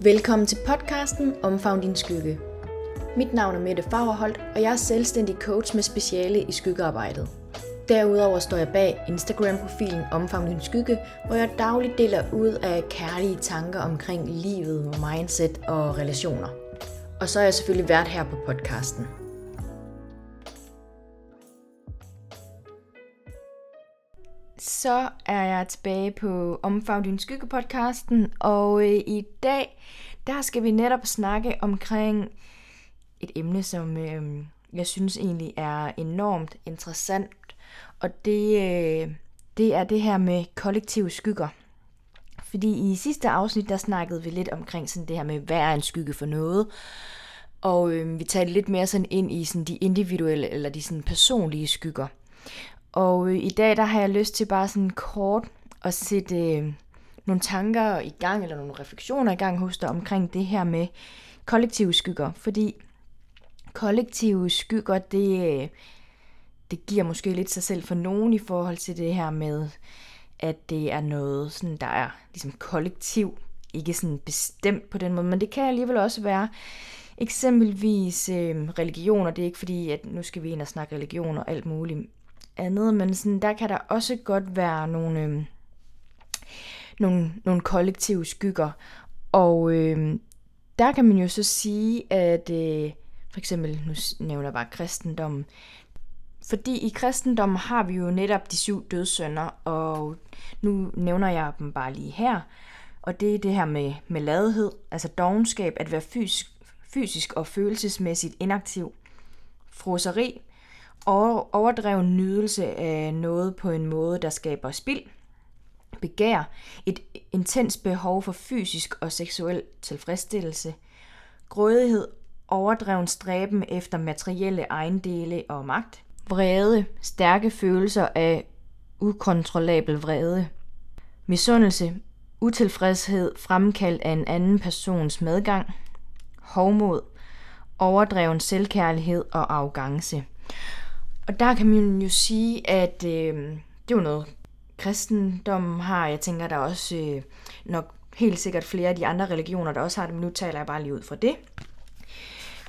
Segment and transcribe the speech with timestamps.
[0.00, 2.38] Velkommen til podcasten Omfavn din skygge.
[3.16, 7.28] Mit navn er Mette Fagerholt, og jeg er selvstændig coach med speciale i skyggearbejdet.
[7.88, 13.36] Derudover står jeg bag Instagram-profilen Omfavn din skygge, hvor jeg dagligt deler ud af kærlige
[13.36, 16.48] tanker omkring livet, mindset og relationer.
[17.20, 19.06] Og så er jeg selvfølgelig vært her på podcasten.
[24.82, 29.82] Så er jeg tilbage på Omfavn din skygge podcasten, og øh, i dag,
[30.26, 32.28] der skal vi netop snakke omkring
[33.20, 37.56] et emne, som øh, jeg synes egentlig er enormt interessant,
[38.00, 39.14] og det, øh,
[39.56, 41.48] det er det her med kollektive skygger.
[42.44, 45.72] Fordi i sidste afsnit, der snakkede vi lidt omkring sådan det her med, hvad er
[45.72, 46.66] en skygge for noget,
[47.60, 51.02] og øh, vi talte lidt mere sådan ind i sådan de individuelle eller de sådan
[51.02, 52.06] personlige skygger.
[52.98, 55.48] Og øh, i dag der har jeg lyst til bare sådan kort
[55.82, 56.72] at sætte øh,
[57.26, 60.86] nogle tanker i gang, eller nogle refleksioner i gang hos dig omkring det her med
[61.44, 62.32] kollektive skygger.
[62.36, 62.74] Fordi
[63.72, 65.68] kollektive skygger, det, øh,
[66.70, 69.68] det giver måske lidt sig selv for nogen i forhold til det her med,
[70.40, 73.38] at det er noget, sådan, der er ligesom kollektiv,
[73.74, 76.48] ikke sådan bestemt på den måde, men det kan alligevel også være
[77.18, 79.30] eksempelvis øh, religioner.
[79.30, 82.10] Det er ikke fordi, at nu skal vi ind og snakke religion og alt muligt,
[82.58, 85.44] andet, men sådan, der kan der også godt være nogle, øh,
[87.00, 88.70] nogle, nogle kollektive skygger.
[89.32, 90.18] Og øh,
[90.78, 92.92] der kan man jo så sige, at øh,
[93.30, 93.94] for eksempel, nu
[94.26, 95.44] nævner jeg bare kristendommen,
[96.48, 100.16] fordi i kristendommen har vi jo netop de syv dødssynder, og
[100.62, 102.40] nu nævner jeg dem bare lige her.
[103.02, 106.52] Og det er det her med, med ladhed, altså dogenskab, at være fysisk,
[106.88, 108.92] fysisk og følelsesmæssigt inaktiv.
[109.70, 110.40] Froseri,
[111.06, 115.02] overdreven nydelse af noget på en måde, der skaber spild,
[116.00, 116.50] begær,
[116.86, 117.00] et
[117.32, 120.74] intens behov for fysisk og seksuel tilfredsstillelse,
[121.48, 122.08] grådighed,
[122.48, 128.46] overdreven stræben efter materielle ejendele og magt, vrede, stærke følelser af
[129.00, 130.48] ukontrollabel vrede,
[131.26, 131.96] misundelse,
[132.40, 135.74] utilfredshed fremkaldt af en anden persons medgang,
[136.40, 137.00] hovmod,
[137.78, 140.24] overdreven selvkærlighed og arrogance.
[141.28, 143.34] Og der kan man jo sige, at øh,
[143.88, 144.26] det er jo noget,
[144.76, 146.06] kristendommen har.
[146.06, 147.22] Jeg tænker, der er også øh,
[147.64, 150.58] nok helt sikkert flere af de andre religioner, der også har det, men nu taler
[150.58, 151.36] jeg bare lige ud fra det.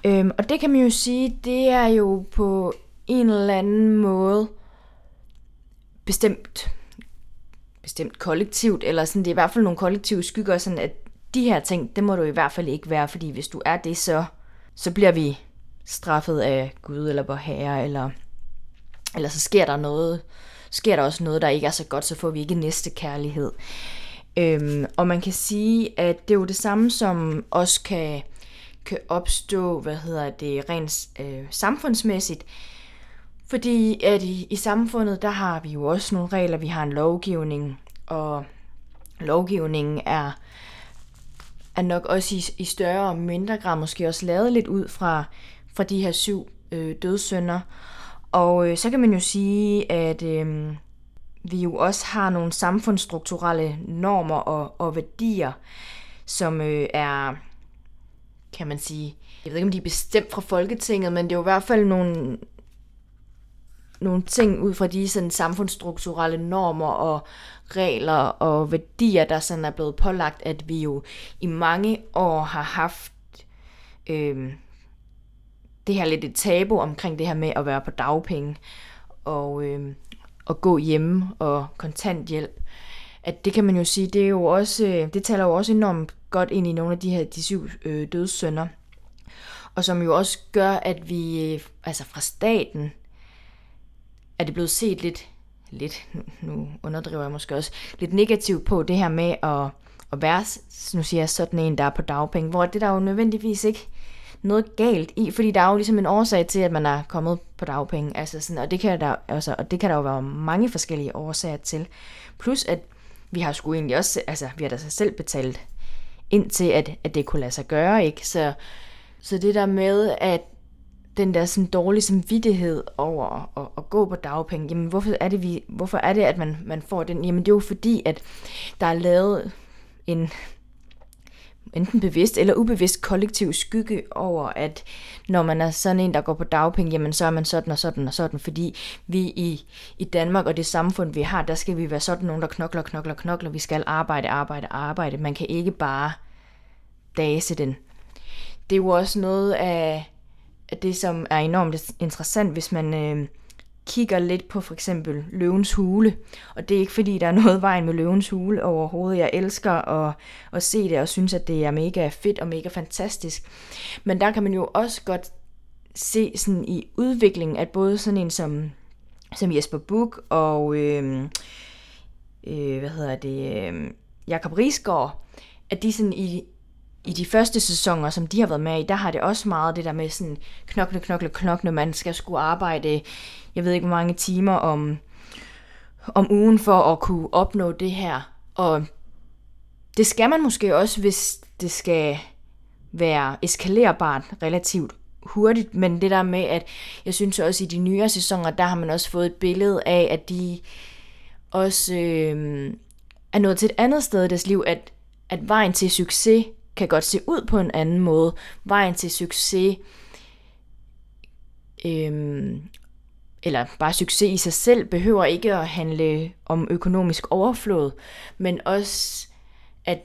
[0.03, 2.73] Øhm, og det kan man jo sige, det er jo på
[3.07, 4.49] en eller anden måde
[6.05, 6.71] bestemt,
[7.81, 10.91] bestemt kollektivt, eller sådan, det er i hvert fald nogle kollektive skygger, sådan at
[11.33, 13.77] de her ting, det må du i hvert fald ikke være, fordi hvis du er
[13.77, 14.25] det, så,
[14.75, 15.39] så bliver vi
[15.85, 18.09] straffet af Gud eller vor herre, eller
[19.15, 20.21] eller så sker der noget,
[20.71, 23.51] sker der også noget, der ikke er så godt, så får vi ikke næste kærlighed.
[24.37, 28.21] Øhm, og man kan sige, at det er jo det samme, som også kan,
[28.85, 32.45] kan opstå, hvad hedder det, rent øh, samfundsmæssigt.
[33.47, 36.93] Fordi at i, i samfundet, der har vi jo også nogle regler, vi har en
[36.93, 38.45] lovgivning, og
[39.19, 40.31] lovgivningen er,
[41.75, 45.23] er nok også i, i større og mindre grad måske også lavet lidt ud fra,
[45.73, 47.59] fra de her syv øh, dødssynder.
[48.31, 50.75] Og øh, så kan man jo sige, at øh,
[51.43, 55.51] vi jo også har nogle samfundsstrukturelle normer og, og værdier,
[56.25, 57.35] som øh, er,
[58.53, 61.35] kan man sige, jeg ved ikke om de er bestemt fra Folketinget, men det er
[61.35, 62.37] jo i hvert fald nogle,
[64.01, 67.27] nogle ting ud fra de sådan, samfundsstrukturelle normer og
[67.67, 71.03] regler og værdier, der sådan er blevet pålagt, at vi jo
[71.41, 73.13] i mange år har haft
[74.09, 74.53] øh,
[75.89, 78.55] det her lidt et tabu omkring det her med at være på dagpenge
[79.25, 79.95] og, øh,
[80.45, 82.61] og gå hjemme og kontanthjælp.
[83.23, 85.71] At det kan man jo sige, det er jo også, øh, det taler jo også
[85.71, 88.67] enormt godt ind i nogle af de her de syv øh, dødssynder.
[89.75, 92.91] Og som jo også gør, at vi, øh, altså fra staten,
[94.39, 95.29] er det blevet set lidt,
[95.69, 96.07] lidt,
[96.41, 99.69] nu underdriver jeg måske også, lidt negativt på det her med at,
[100.11, 100.39] at være,
[100.93, 103.87] nu siger jeg, sådan en, der er på dagpenge, hvor det der jo nødvendigvis ikke
[104.41, 107.39] noget galt i, fordi der er jo ligesom en årsag til, at man er kommet
[107.57, 110.21] på dagpenge, altså sådan, og, det kan der, altså, og det kan der jo være
[110.21, 111.87] mange forskellige årsager til.
[112.37, 112.79] Plus at
[113.31, 115.61] vi har sgu egentlig også, altså vi har da sig selv betalt
[116.29, 118.27] ind til, at, at det kunne lade sig gøre, ikke?
[118.27, 118.53] Så,
[119.21, 120.41] så det der med, at
[121.17, 125.43] den der sådan dårlige samvittighed over at, at gå på dagpenge, jamen hvorfor er det,
[125.43, 127.25] vi, hvorfor er det at man, man får den?
[127.25, 128.21] Jamen det er jo fordi, at
[128.81, 129.51] der er lavet
[130.07, 130.29] en
[131.73, 134.83] enten bevidst eller ubevidst kollektiv skygge over, at
[135.27, 137.79] når man er sådan en, der går på dagpenge, jamen så er man sådan og
[137.79, 138.75] sådan og sådan, fordi
[139.07, 139.65] vi i,
[139.97, 142.81] i Danmark og det samfund, vi har, der skal vi være sådan nogen, der knokler,
[142.81, 143.49] knokler, knokler.
[143.49, 145.17] Vi skal arbejde, arbejde, arbejde.
[145.17, 146.11] Man kan ikke bare
[147.17, 147.75] dase den.
[148.69, 150.11] Det er jo også noget af,
[150.81, 153.27] det, som er enormt interessant, hvis man øh,
[153.89, 156.17] kigger lidt på for eksempel løvens hule.
[156.55, 159.19] Og det er ikke fordi, der er noget vejen med løvens hule overhovedet.
[159.19, 160.13] Jeg elsker at,
[160.53, 163.43] at se det og synes, at det er mega fedt og mega fantastisk.
[164.03, 165.31] Men der kan man jo også godt
[165.95, 168.71] se sådan i udviklingen, at både sådan en som,
[169.35, 171.23] som Jesper Buch og øh,
[172.47, 173.91] øh, hvad hedder det, øh,
[174.27, 175.25] Jakob Risgaard,
[175.69, 176.43] at de sådan i,
[177.05, 179.75] i de første sæsoner, som de har været med i, der har det også meget
[179.75, 180.37] det der med sådan
[180.67, 183.01] knokle, knokle, knokle, man skal skulle arbejde,
[183.55, 184.97] jeg ved ikke hvor mange timer om,
[186.15, 188.31] om ugen for at kunne opnå det her.
[188.55, 188.85] Og
[189.97, 192.17] det skal man måske også, hvis det skal
[192.91, 194.91] være eskalerbart relativt
[195.23, 196.67] hurtigt, men det der med, at
[197.05, 200.07] jeg synes også i de nyere sæsoner, der har man også fået et billede af,
[200.11, 200.59] at de
[201.51, 202.73] også øh,
[203.33, 204.91] er nået til et andet sted i deres liv, at,
[205.29, 206.45] at vejen til succes
[206.79, 208.35] kan godt se ud på en anden måde.
[208.63, 209.77] Vejen til succes,
[211.85, 212.61] øhm,
[213.43, 217.91] eller bare succes i sig selv, behøver ikke at handle om økonomisk overflod,
[218.37, 219.27] men også,
[219.85, 219.99] at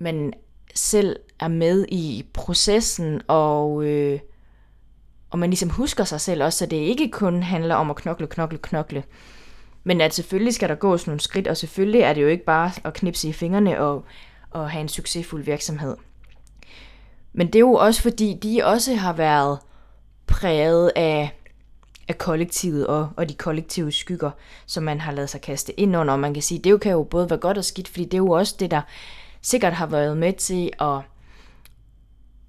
[0.00, 0.32] man
[0.74, 4.20] selv er med i processen, og, øh,
[5.30, 8.26] og man ligesom husker sig selv også, så det ikke kun handler om at knokle,
[8.26, 9.04] knokle, knokle.
[9.84, 12.70] Men at selvfølgelig skal der gås nogle skridt, og selvfølgelig er det jo ikke bare
[12.84, 14.04] at knipse i fingrene og,
[14.50, 15.96] og have en succesfuld virksomhed.
[17.34, 19.58] Men det er jo også fordi, de også har været
[20.26, 21.40] præget af,
[22.08, 24.30] af kollektivet og, og de kollektive skygger,
[24.66, 26.12] som man har lavet sig kaste ind under.
[26.12, 28.18] Og man kan sige, det kan jo både være godt og skidt, fordi det er
[28.18, 28.80] jo også det, der
[29.42, 30.98] sikkert har været med til at,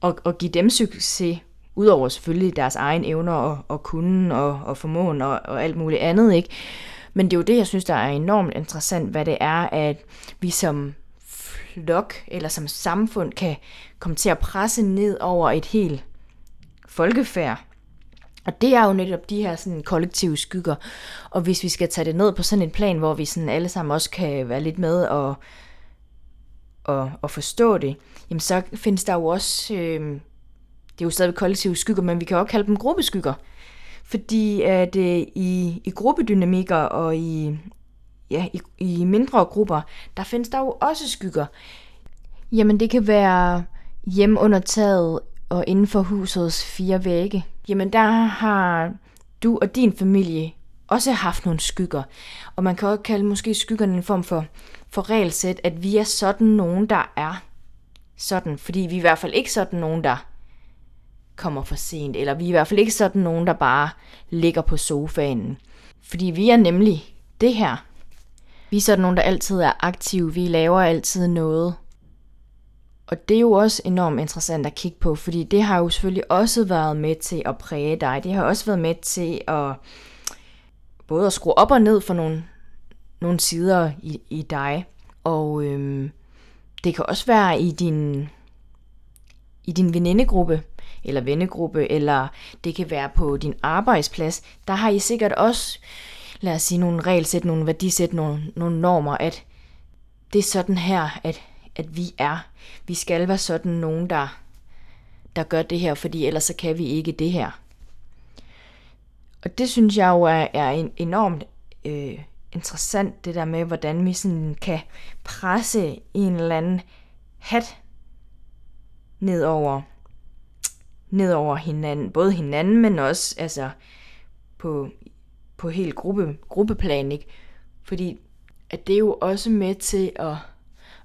[0.04, 1.40] at, at give dem succes,
[1.76, 6.02] udover selvfølgelig deres egen evner og, og kunden og, og formåen og, og alt muligt
[6.02, 6.50] andet, ikke?
[7.14, 9.98] Men det er jo det, jeg synes, der er enormt interessant, hvad det er, at
[10.40, 10.94] vi som
[11.76, 13.56] flok eller som samfund kan
[14.00, 16.06] komme til at presse ned over et helt
[16.88, 17.64] folkefærd.
[18.46, 20.76] Og det er jo netop de her sådan kollektive skygger.
[21.30, 23.70] Og hvis vi skal tage det ned på sådan en plan, hvor vi sådan alle
[23.70, 25.36] sammen også kan være lidt med og,
[26.84, 27.96] og, og forstå det,
[28.30, 30.12] jamen så findes der jo også, øh,
[30.94, 33.34] det er jo stadig kollektive skygger, men vi kan også kalde dem gruppeskygger.
[34.04, 37.58] Fordi at øh, i, i gruppedynamikker og i,
[38.30, 39.82] ja, i, i mindre grupper,
[40.18, 41.46] der findes der jo også skygger.
[42.52, 43.64] Jamen det kan være
[44.06, 45.20] hjem under taget
[45.50, 47.46] og inden for husets fire vægge.
[47.68, 48.94] Jamen der har
[49.44, 50.54] du og din familie
[50.88, 52.04] også haft nogle skygger.
[52.56, 54.46] Og man kan også kalde måske skyggerne en form for,
[54.90, 57.44] for regelsæt, at vi er sådan nogen, der er
[58.18, 58.58] sådan.
[58.58, 60.26] Fordi vi er i hvert fald ikke sådan nogen, der
[61.36, 62.16] kommer for sent.
[62.16, 63.90] Eller vi er i hvert fald ikke sådan nogen, der bare
[64.30, 65.58] ligger på sofaen.
[66.02, 67.04] Fordi vi er nemlig
[67.42, 67.86] det her.
[68.76, 70.34] Vi er sådan nogen, der altid er aktive.
[70.34, 71.76] Vi laver altid noget.
[73.08, 76.32] Og det er jo også enormt interessant at kigge på, fordi det har jo selvfølgelig
[76.32, 78.22] også været med til at præge dig.
[78.24, 79.74] Det har også været med til at
[81.08, 82.44] både at skrue op og ned for nogle,
[83.22, 84.86] nogle sider i, i dig.
[85.24, 86.12] Og øhm,
[86.84, 88.30] det kan også være i din,
[89.64, 90.62] i din venindegruppe,
[91.04, 92.28] eller vennegruppe, eller
[92.64, 94.42] det kan være på din arbejdsplads.
[94.68, 95.80] Der har I sikkert også
[96.40, 99.44] lad os sige, nogle regelsæt, nogle værdisæt, nogle, nogle normer, at
[100.34, 101.42] det er sådan her, at,
[101.76, 102.48] at vi er.
[102.88, 104.40] Vi skal være sådan nogen, der,
[105.36, 107.62] der gør det her, fordi ellers så kan vi ikke det her.
[109.44, 111.44] Og det synes jeg jo er, er en, enormt
[111.86, 112.20] øh,
[112.52, 114.80] interessant, det der med, hvordan vi sådan kan
[115.24, 116.82] presse en eller anden
[117.38, 117.78] hat
[119.20, 119.82] ned over,
[121.10, 123.70] ned over hinanden, både hinanden, men også altså,
[124.58, 124.90] på,
[125.66, 127.26] på helt gruppe, gruppeplan, ikke?
[127.84, 128.20] Fordi
[128.70, 130.32] at det er jo også med til at,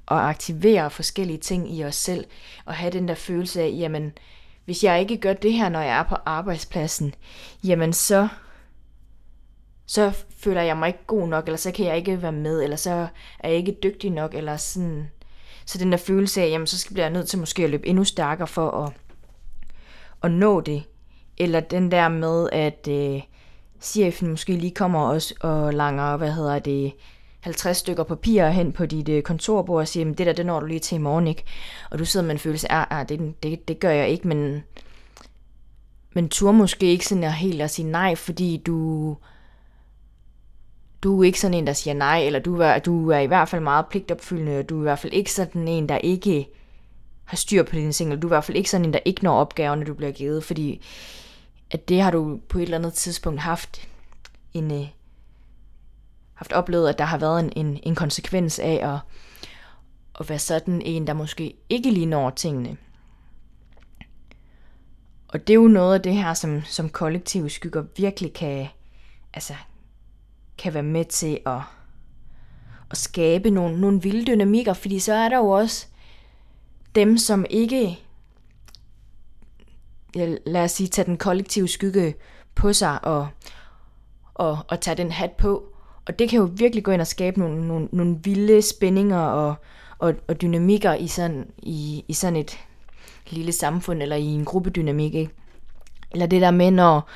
[0.08, 2.24] at aktivere forskellige ting i os selv,
[2.64, 4.12] og have den der følelse af, jamen,
[4.64, 7.14] hvis jeg ikke gør det her, når jeg er på arbejdspladsen,
[7.64, 8.28] jamen så,
[9.86, 12.76] så føler jeg mig ikke god nok, eller så kan jeg ikke være med, eller
[12.76, 15.10] så er jeg ikke dygtig nok, eller sådan.
[15.66, 18.04] Så den der følelse af, jamen så bliver jeg nødt til måske at løbe endnu
[18.04, 18.92] stærkere for at,
[20.22, 20.82] at nå det.
[21.38, 23.22] Eller den der med, at øh,
[23.80, 26.92] chefen måske lige kommer også og langer, hvad hedder det,
[27.40, 30.66] 50 stykker papir hen på dit øh, kontorbord og siger, det der, det når du
[30.66, 31.44] lige til i morgen, ikke?
[31.90, 34.28] Og du sidder med en følelse af, ah, ah det, det, det gør jeg ikke,
[34.28, 34.62] men,
[36.14, 39.16] men tur måske ikke sådan at helt at sige nej, fordi du,
[41.02, 43.48] du er ikke sådan en, der siger nej, eller du er, du er i hvert
[43.48, 46.48] fald meget pligtopfyldende, og du er i hvert fald ikke sådan en, der ikke
[47.24, 49.00] har styr på dine ting, eller du er i hvert fald ikke sådan en, der
[49.04, 50.82] ikke når opgaverne, du bliver givet, fordi
[51.70, 53.88] at det har du på et eller andet tidspunkt haft
[54.54, 54.88] en, øh,
[56.34, 58.98] haft oplevet, at der har været en, en, en konsekvens af at,
[60.20, 62.76] at være sådan en, der måske ikke lige når tingene.
[65.28, 68.66] Og det er jo noget af det her, som, som kollektive skygger virkelig kan,
[69.34, 69.54] altså,
[70.58, 71.60] kan være med til at,
[72.90, 75.86] at skabe nogle, nogle vilde dynamikker, fordi så er der jo også
[76.94, 77.98] dem, som ikke,
[80.46, 82.14] lad os sige, tage den kollektive skygge
[82.54, 83.28] på sig og,
[84.34, 85.64] og, og tage den hat på.
[86.06, 89.54] Og det kan jo virkelig gå ind og skabe nogle, nogle, nogle vilde spændinger og,
[89.98, 92.58] og, og dynamikker i sådan, i, i sådan et
[93.30, 95.14] lille samfund eller i en gruppedynamik.
[95.14, 95.32] Ikke?
[96.10, 97.08] Eller det der med, når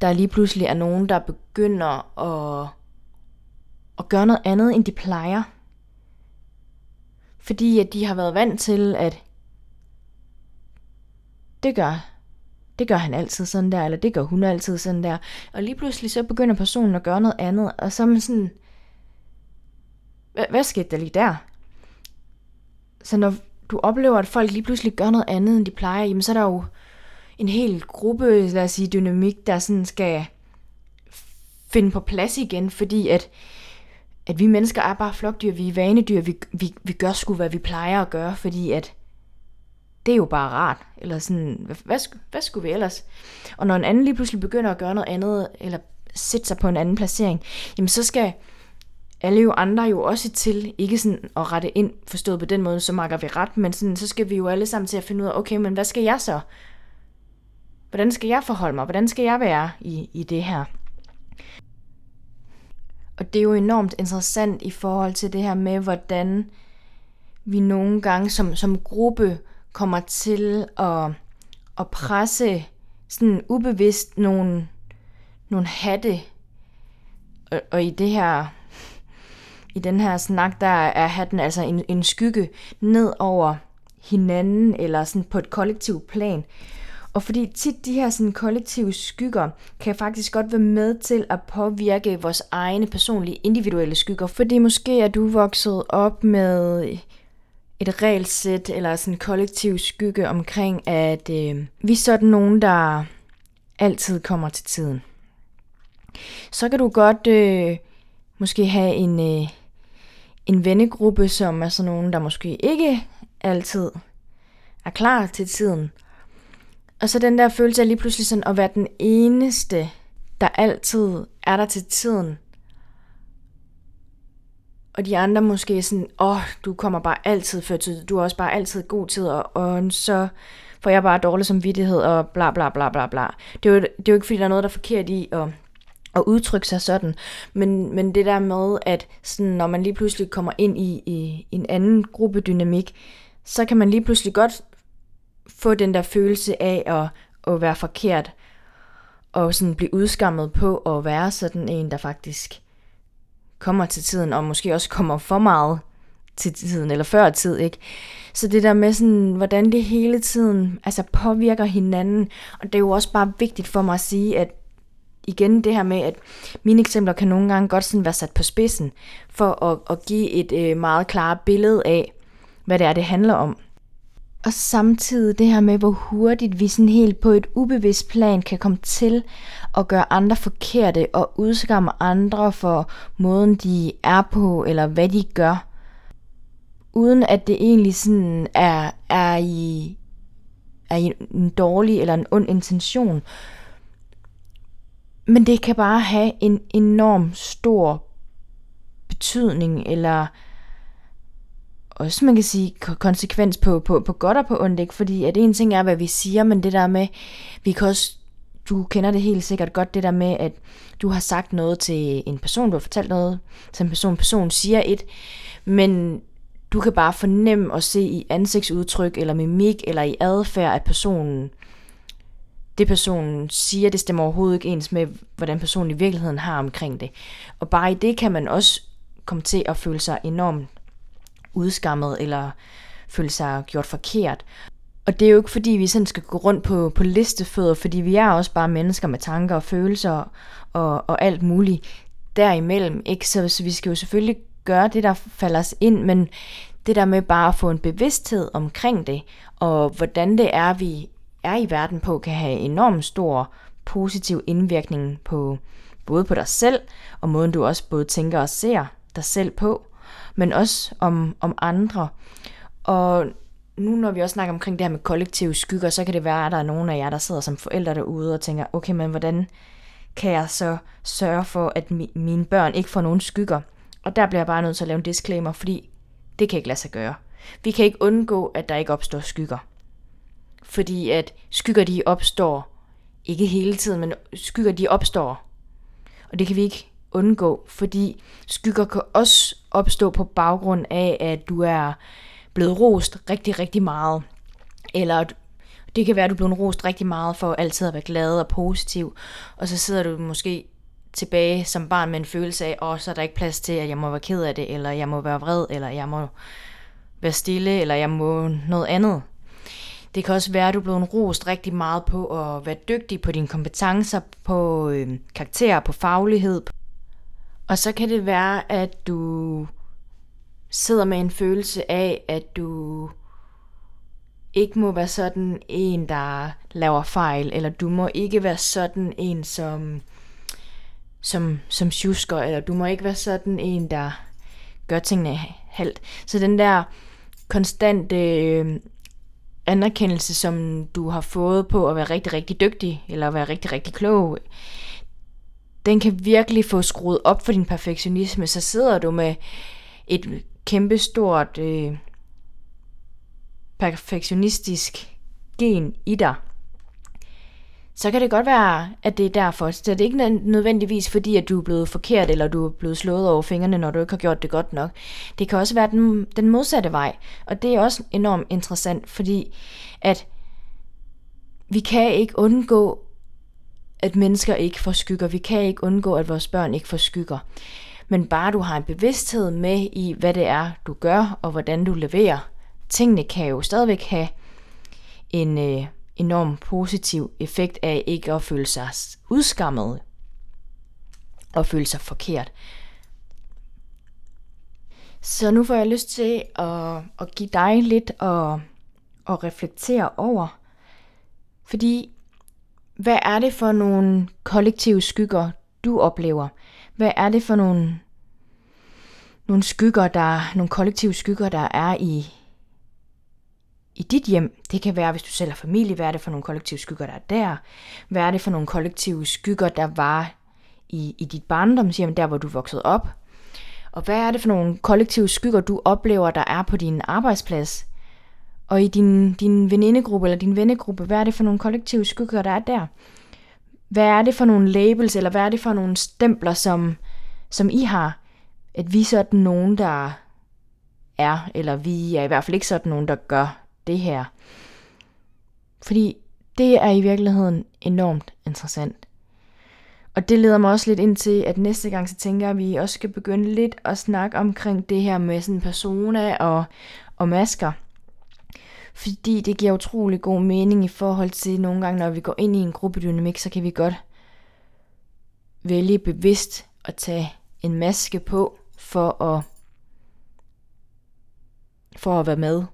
[0.00, 2.68] der lige pludselig er nogen, der begynder at,
[3.98, 5.42] at gøre noget andet, end de plejer.
[7.38, 9.22] Fordi at de har været vant til, at
[11.62, 12.13] det gør,
[12.78, 15.18] det gør han altid sådan der, eller det gør hun altid sådan der.
[15.52, 18.50] Og lige pludselig så begynder personen at gøre noget andet, og så er man sådan,
[20.50, 21.34] hvad, skete der lige der?
[23.02, 23.34] Så når
[23.68, 26.34] du oplever, at folk lige pludselig gør noget andet, end de plejer, jamen så er
[26.34, 26.64] der jo
[27.38, 30.26] en hel gruppe, lad os sige, dynamik, der sådan skal
[31.68, 33.30] finde på plads igen, fordi at,
[34.26, 37.50] at vi mennesker er bare flokdyr, vi er vanedyr, vi, vi, vi gør sgu, hvad
[37.50, 38.92] vi plejer at gøre, fordi at
[40.06, 41.98] det er jo bare rart, eller sådan, hvad, hvad,
[42.30, 43.04] hvad skulle vi ellers?
[43.56, 45.78] Og når en anden lige pludselig begynder at gøre noget andet, eller
[46.14, 47.42] sætte sig på en anden placering,
[47.78, 48.32] jamen så skal
[49.20, 52.80] alle jo andre jo også til, ikke sådan at rette ind, forstået på den måde,
[52.80, 55.24] så makker vi ret, men sådan, så skal vi jo alle sammen til at finde
[55.24, 56.40] ud af, okay, men hvad skal jeg så?
[57.90, 58.84] Hvordan skal jeg forholde mig?
[58.84, 60.64] Hvordan skal jeg være i, i det her?
[63.16, 66.50] Og det er jo enormt interessant i forhold til det her med, hvordan
[67.44, 69.38] vi nogle gange som, som gruppe
[69.74, 71.10] kommer til at,
[71.78, 72.64] at presse
[73.08, 74.68] sådan ubevidst nogle,
[75.48, 76.20] nogle hatte.
[77.50, 78.46] Og, og i det her
[79.74, 82.50] i den her snak, der er hatten altså en, en skygge
[82.80, 83.54] ned over
[84.02, 86.44] hinanden, eller sådan på et kollektivt plan.
[87.12, 89.50] Og fordi tit de her sådan kollektive skygger
[89.80, 94.26] kan faktisk godt være med til at påvirke vores egne personlige individuelle skygger.
[94.26, 96.84] Fordi måske er du vokset op med
[97.88, 103.04] et regelsæt eller sådan en kollektiv skygge omkring, at øh, vi er sådan nogen, der
[103.78, 105.02] altid kommer til tiden.
[106.52, 107.76] Så kan du godt øh,
[108.38, 109.48] måske have en, øh,
[110.46, 113.06] en vennegruppe, som er sådan nogen, der måske ikke
[113.40, 113.90] altid
[114.84, 115.92] er klar til tiden.
[117.00, 119.90] Og så den der følelse af lige pludselig sådan at være den eneste,
[120.40, 122.38] der altid er der til tiden.
[124.94, 128.22] Og de andre måske sådan, åh, oh, du kommer bare altid før tid, du er
[128.22, 130.28] også bare altid god tid, og, og så
[130.80, 133.26] får jeg bare dårlig samvittighed, og bla bla bla bla bla.
[133.62, 135.28] Det er jo, det er jo ikke, fordi der er noget, der er forkert i
[135.32, 135.48] at,
[136.16, 137.14] at udtrykke sig sådan,
[137.52, 141.46] men, men det der med, at sådan, når man lige pludselig kommer ind i, i,
[141.52, 142.94] en anden gruppedynamik,
[143.44, 144.62] så kan man lige pludselig godt
[145.48, 147.08] få den der følelse af at,
[147.54, 148.32] at være forkert,
[149.32, 152.60] og sådan blive udskammet på at være sådan en, der faktisk
[153.64, 155.78] kommer til tiden, og måske også kommer for meget
[156.36, 157.78] til tiden, eller før tid, ikke?
[158.34, 162.28] Så det der med sådan, hvordan det hele tiden altså påvirker hinanden,
[162.60, 164.50] og det er jo også bare vigtigt for mig at sige, at
[165.26, 166.14] igen det her med, at
[166.62, 168.92] mine eksempler kan nogle gange godt sådan være sat på spidsen,
[169.30, 172.12] for at, at give et øh, meget klart billede af,
[172.64, 173.56] hvad det er, det handler om.
[174.44, 178.58] Og samtidig det her med, hvor hurtigt vi sådan helt på et ubevidst plan kan
[178.58, 179.22] komme til
[179.76, 185.24] at gøre andre forkerte og udskamme andre for måden, de er på, eller hvad de
[185.34, 185.66] gør.
[186.92, 189.96] Uden at det egentlig sådan er, er, i,
[190.90, 193.22] er i en dårlig eller en ond intention.
[195.26, 198.04] Men det kan bare have en enorm stor
[199.08, 200.26] betydning, eller
[201.94, 204.94] også man kan sige konsekvens på, på, på godt og på ondt, ikke?
[204.94, 207.06] fordi at en ting er, hvad vi siger, men det der med,
[207.64, 208.16] vi kan også,
[208.68, 210.52] du kender det helt sikkert godt, det der med, at
[211.02, 213.38] du har sagt noget til en person, du har fortalt noget
[213.72, 215.02] til en person, person siger et,
[215.64, 216.20] men
[216.70, 221.50] du kan bare fornemme og se i ansigtsudtryk, eller mimik, eller i adfærd, at personen,
[222.78, 227.00] det personen siger, det stemmer overhovedet ikke ens med, hvordan personen i virkeligheden har omkring
[227.00, 227.10] det.
[227.60, 228.82] Og bare i det kan man også
[229.24, 230.66] komme til at føle sig enormt
[231.54, 232.50] udskammet eller
[233.08, 234.44] føle sig gjort forkert.
[235.06, 238.00] Og det er jo ikke fordi, vi sådan skal gå rundt på, på listefødder, fordi
[238.00, 240.30] vi er også bare mennesker med tanker og følelser
[240.72, 241.86] og, og alt muligt
[242.36, 243.02] derimellem.
[243.06, 243.28] Ikke?
[243.28, 246.28] Så, så vi skal jo selvfølgelig gøre det, der falder os ind, men
[246.86, 249.22] det der med bare at få en bevidsthed omkring det,
[249.56, 251.08] og hvordan det er, vi
[251.42, 253.50] er i verden på, kan have enormt stor
[253.84, 255.58] positiv indvirkning på
[256.06, 256.80] både på dig selv,
[257.20, 259.86] og måden du også både tænker og ser dig selv på,
[260.34, 262.08] men også om, om andre.
[262.84, 263.26] Og
[263.76, 266.46] nu når vi også snakker omkring det her med kollektive skygger, så kan det være,
[266.46, 269.10] at der er nogen af jer, der sidder som forældre derude og tænker, okay, men
[269.10, 269.48] hvordan
[270.16, 273.60] kan jeg så sørge for, at mi- mine børn ikke får nogen skygger?
[274.02, 275.90] Og der bliver jeg bare nødt til at lave en disclaimer, fordi
[276.38, 277.14] det kan ikke lade sig gøre.
[277.64, 279.58] Vi kan ikke undgå, at der ikke opstår skygger.
[280.62, 282.68] Fordi at skygger de opstår,
[283.24, 285.48] ikke hele tiden, men skygger de opstår.
[286.32, 291.48] Og det kan vi ikke undgå, fordi skygger kan også opstå på baggrund af, at
[291.48, 291.92] du er
[292.54, 294.22] blevet rost rigtig, rigtig meget.
[294.94, 295.24] Eller
[295.96, 298.40] det kan være, at du er blevet rost rigtig meget for altid at være glad
[298.40, 299.16] og positiv.
[299.56, 300.66] Og så sidder du måske
[301.12, 303.88] tilbage som barn med en følelse af, åh, så er der ikke plads til, at
[303.88, 306.26] jeg må være ked af det, eller jeg må være vred, eller jeg må
[307.20, 309.22] være stille, eller jeg må noget andet.
[310.14, 313.20] Det kan også være, at du er blevet rost rigtig meget på at være dygtig
[313.20, 315.08] på dine kompetencer, på øh,
[315.84, 316.62] på faglighed.
[317.68, 319.66] Og så kan det være, at du
[320.70, 323.10] sidder med en følelse af, at du
[324.54, 329.44] ikke må være sådan en, der laver fejl, eller du må ikke være sådan en,
[329.44, 330.00] som,
[331.20, 334.10] som, som tjusker, eller du må ikke være sådan en, der
[334.86, 336.00] gør tingene halvt.
[336.26, 336.82] Så den der
[337.48, 338.80] konstante øh,
[339.66, 343.72] anerkendelse, som du har fået på at være rigtig, rigtig dygtig, eller at være rigtig,
[343.72, 344.38] rigtig klog,
[345.86, 348.46] den kan virkelig få skruet op for din perfektionisme.
[348.46, 349.34] Så sidder du med
[350.06, 351.96] et kæmpestort øh,
[353.78, 355.10] perfektionistisk
[355.58, 356.34] gen i dig,
[357.96, 359.70] så kan det godt være, at det er derfor.
[359.70, 362.96] Så det er ikke nødvendigvis fordi, at du er blevet forkert, eller du er blevet
[362.98, 364.90] slået over fingrene, når du ikke har gjort det godt nok.
[365.38, 367.16] Det kan også være den, den modsatte vej.
[367.46, 369.54] Og det er også enormt interessant, fordi
[370.00, 370.26] at
[371.68, 373.03] vi kan ikke undgå,
[374.04, 375.28] at mennesker ikke får skygger.
[375.28, 377.38] Vi kan ikke undgå, at vores børn ikke får skygger.
[378.08, 381.84] Men bare du har en bevidsthed med i, hvad det er, du gør, og hvordan
[381.84, 382.50] du leverer.
[382.88, 384.28] Tingene kan jo stadigvæk have
[385.30, 385.86] en øh,
[386.16, 388.88] enorm positiv effekt af ikke at føle sig
[389.30, 390.00] udskammet
[391.54, 392.52] og føle sig forkert.
[395.20, 398.60] Så nu får jeg lyst til at, at give dig lidt at,
[399.28, 400.58] at reflektere over.
[401.64, 402.10] Fordi,
[402.96, 405.50] hvad er det for nogle kollektive skygger,
[405.84, 406.48] du oplever?
[406.96, 408.00] Hvad er det for nogle,
[409.46, 412.26] nogle skygger, der, nogle kollektive skygger, der er i,
[413.94, 414.60] i dit hjem.
[414.70, 417.06] Det kan være, hvis du selv har familie, hvad er det for nogle kollektive skygger,
[417.06, 417.56] der er der?
[418.08, 420.34] Hvad er det for nogle kollektive skygger, der var
[420.88, 423.08] i, i dit barndomshjem, der hvor du voksede op?
[423.92, 427.86] Og hvad er det for nogle kollektive skygger, du oplever, der er på din arbejdsplads?
[428.68, 432.42] Og i din, din venindegruppe eller din vennegruppe, hvad er det for nogle kollektive skygger,
[432.42, 432.86] der er der?
[433.88, 436.96] Hvad er det for nogle labels, eller hvad er det for nogle stempler, som,
[437.50, 438.18] som I har?
[438.74, 440.12] At vi er sådan nogen, der
[441.18, 444.24] er, eller vi er i hvert fald ikke sådan nogen, der gør det her.
[445.82, 446.16] Fordi
[446.58, 449.06] det er i virkeligheden enormt interessant.
[450.14, 452.58] Og det leder mig også lidt ind til, at næste gang så tænker jeg, at
[452.58, 456.64] vi også skal begynde lidt at snakke omkring det her med sådan persona og,
[457.16, 457.72] og masker.
[458.94, 462.56] Fordi det giver utrolig god mening i forhold til nogle gange, når vi går ind
[462.56, 463.94] i en gruppedynamik, så kan vi godt
[465.62, 469.42] vælge bevidst at tage en maske på for at
[471.96, 472.64] for at være med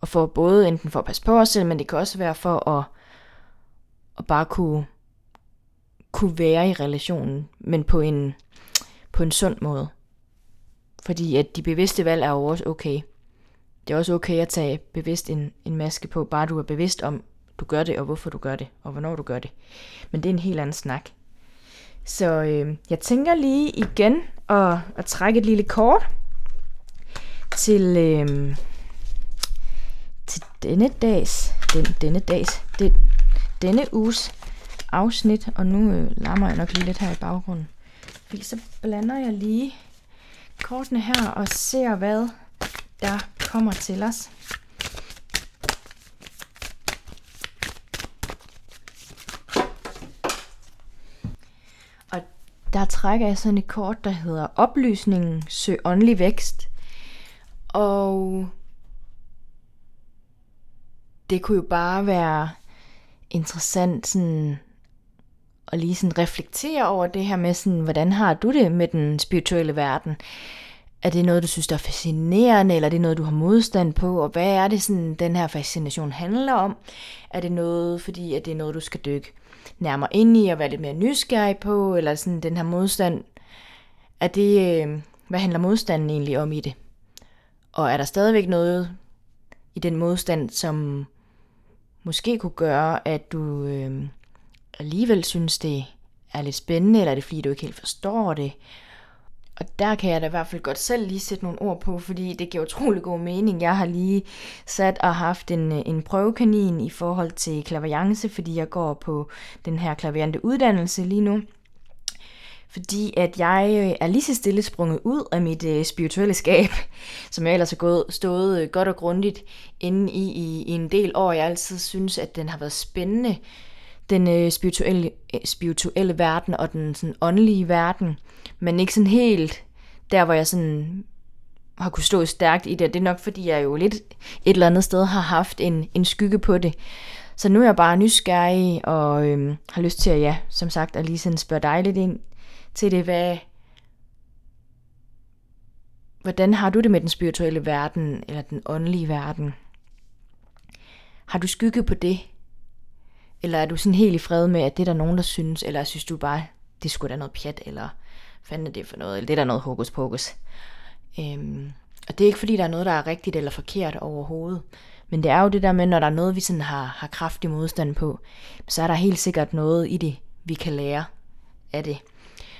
[0.00, 2.34] og for både enten for at passe på os selv, men det kan også være
[2.34, 2.84] for at,
[4.18, 4.86] at bare kunne,
[6.12, 8.34] kunne være i relationen, men på en,
[9.12, 9.88] på en sund måde.
[11.06, 13.00] Fordi at de bevidste valg er jo også okay.
[13.86, 17.02] Det er også okay at tage bevidst en, en maske på, bare du er bevidst
[17.02, 17.22] om,
[17.58, 19.50] du gør det, og hvorfor du gør det, og hvornår du gør det.
[20.10, 21.02] Men det er en helt anden snak.
[22.04, 24.16] Så øh, jeg tænker lige igen
[24.48, 26.08] at, at trække et lille kort
[27.56, 28.56] til, øh,
[30.26, 32.96] til denne dags, den, denne dags, den,
[33.62, 34.32] denne uges
[34.92, 37.68] afsnit, og nu øh, larmer jeg nok lige lidt her i baggrunden.
[38.26, 39.74] Fordi så blander jeg lige
[40.62, 42.28] kortene her og ser, hvad
[43.00, 43.18] der
[43.50, 44.30] kommer til os.
[52.12, 52.20] Og
[52.72, 56.68] der trækker jeg sådan et kort, der hedder Oplysningen Søg åndelig vækst.
[57.68, 58.48] Og
[61.30, 62.50] det kunne jo bare være
[63.30, 64.58] interessant sådan
[65.72, 69.18] at lige sådan reflektere over det her med sådan, hvordan har du det med den
[69.18, 70.16] spirituelle verden?
[71.06, 73.94] Er det noget, du synes, der er fascinerende, eller er det noget, du har modstand
[73.94, 74.22] på?
[74.22, 76.76] Og hvad er det, sådan, den her fascination handler om?
[77.30, 79.32] Er det noget, fordi at det er noget, du skal dykke
[79.78, 81.96] nærmere ind i og være lidt mere nysgerrig på?
[81.96, 83.24] Eller sådan den her modstand,
[84.20, 86.74] er det, øh, hvad handler modstanden egentlig om i det?
[87.72, 88.90] Og er der stadigvæk noget
[89.74, 91.06] i den modstand, som
[92.02, 94.02] måske kunne gøre, at du øh,
[94.78, 95.84] alligevel synes, det
[96.32, 98.52] er lidt spændende, eller er det fordi, du ikke helt forstår det?
[99.60, 101.98] Og der kan jeg da i hvert fald godt selv lige sætte nogle ord på,
[101.98, 103.62] fordi det giver utrolig god mening.
[103.62, 104.22] Jeg har lige
[104.66, 109.28] sat og haft en, øh, en prøvekanin i forhold til klaverjance, fordi jeg går på
[109.64, 111.42] den her klaverende uddannelse lige nu.
[112.68, 116.70] Fordi at jeg øh, er lige så stille sprunget ud af mit øh, spirituelle skab,
[117.30, 119.44] som jeg ellers har gået, stået øh, godt og grundigt
[119.80, 121.32] inde i, i, i en del år.
[121.32, 123.36] Jeg altid synes, at den har været spændende,
[124.10, 128.18] den øh, spirituelle, øh, spirituelle verden og den sådan åndelige verden
[128.58, 129.64] men ikke sådan helt
[130.10, 131.04] der, hvor jeg sådan
[131.78, 132.94] har kunne stå stærkt i det.
[132.94, 134.04] Det er nok, fordi jeg jo lidt et
[134.44, 136.74] eller andet sted har haft en, en skygge på det.
[137.36, 140.96] Så nu er jeg bare nysgerrig og øhm, har lyst til at, ja, som sagt,
[140.96, 142.18] at lige sådan spørge dig lidt ind
[142.74, 143.38] til det, hvad,
[146.22, 149.54] hvordan har du det med den spirituelle verden, eller den åndelige verden?
[151.26, 152.18] Har du skygge på det?
[153.46, 155.62] Eller er du sådan helt i fred med, at det er der nogen, der synes,
[155.62, 156.46] eller synes du bare,
[156.82, 157.88] det skulle da noget pjat, eller
[158.42, 160.34] fanden er det for noget, eller det er der noget hokus pokus.
[161.20, 161.72] Øhm,
[162.08, 164.62] og det er ikke fordi, der er noget, der er rigtigt eller forkert overhovedet.
[165.08, 167.06] Men det er jo det der med, når der er noget, vi sådan har, har
[167.06, 168.20] kraftig modstand på,
[168.68, 171.04] så er der helt sikkert noget i det, vi kan lære
[171.72, 171.98] af det.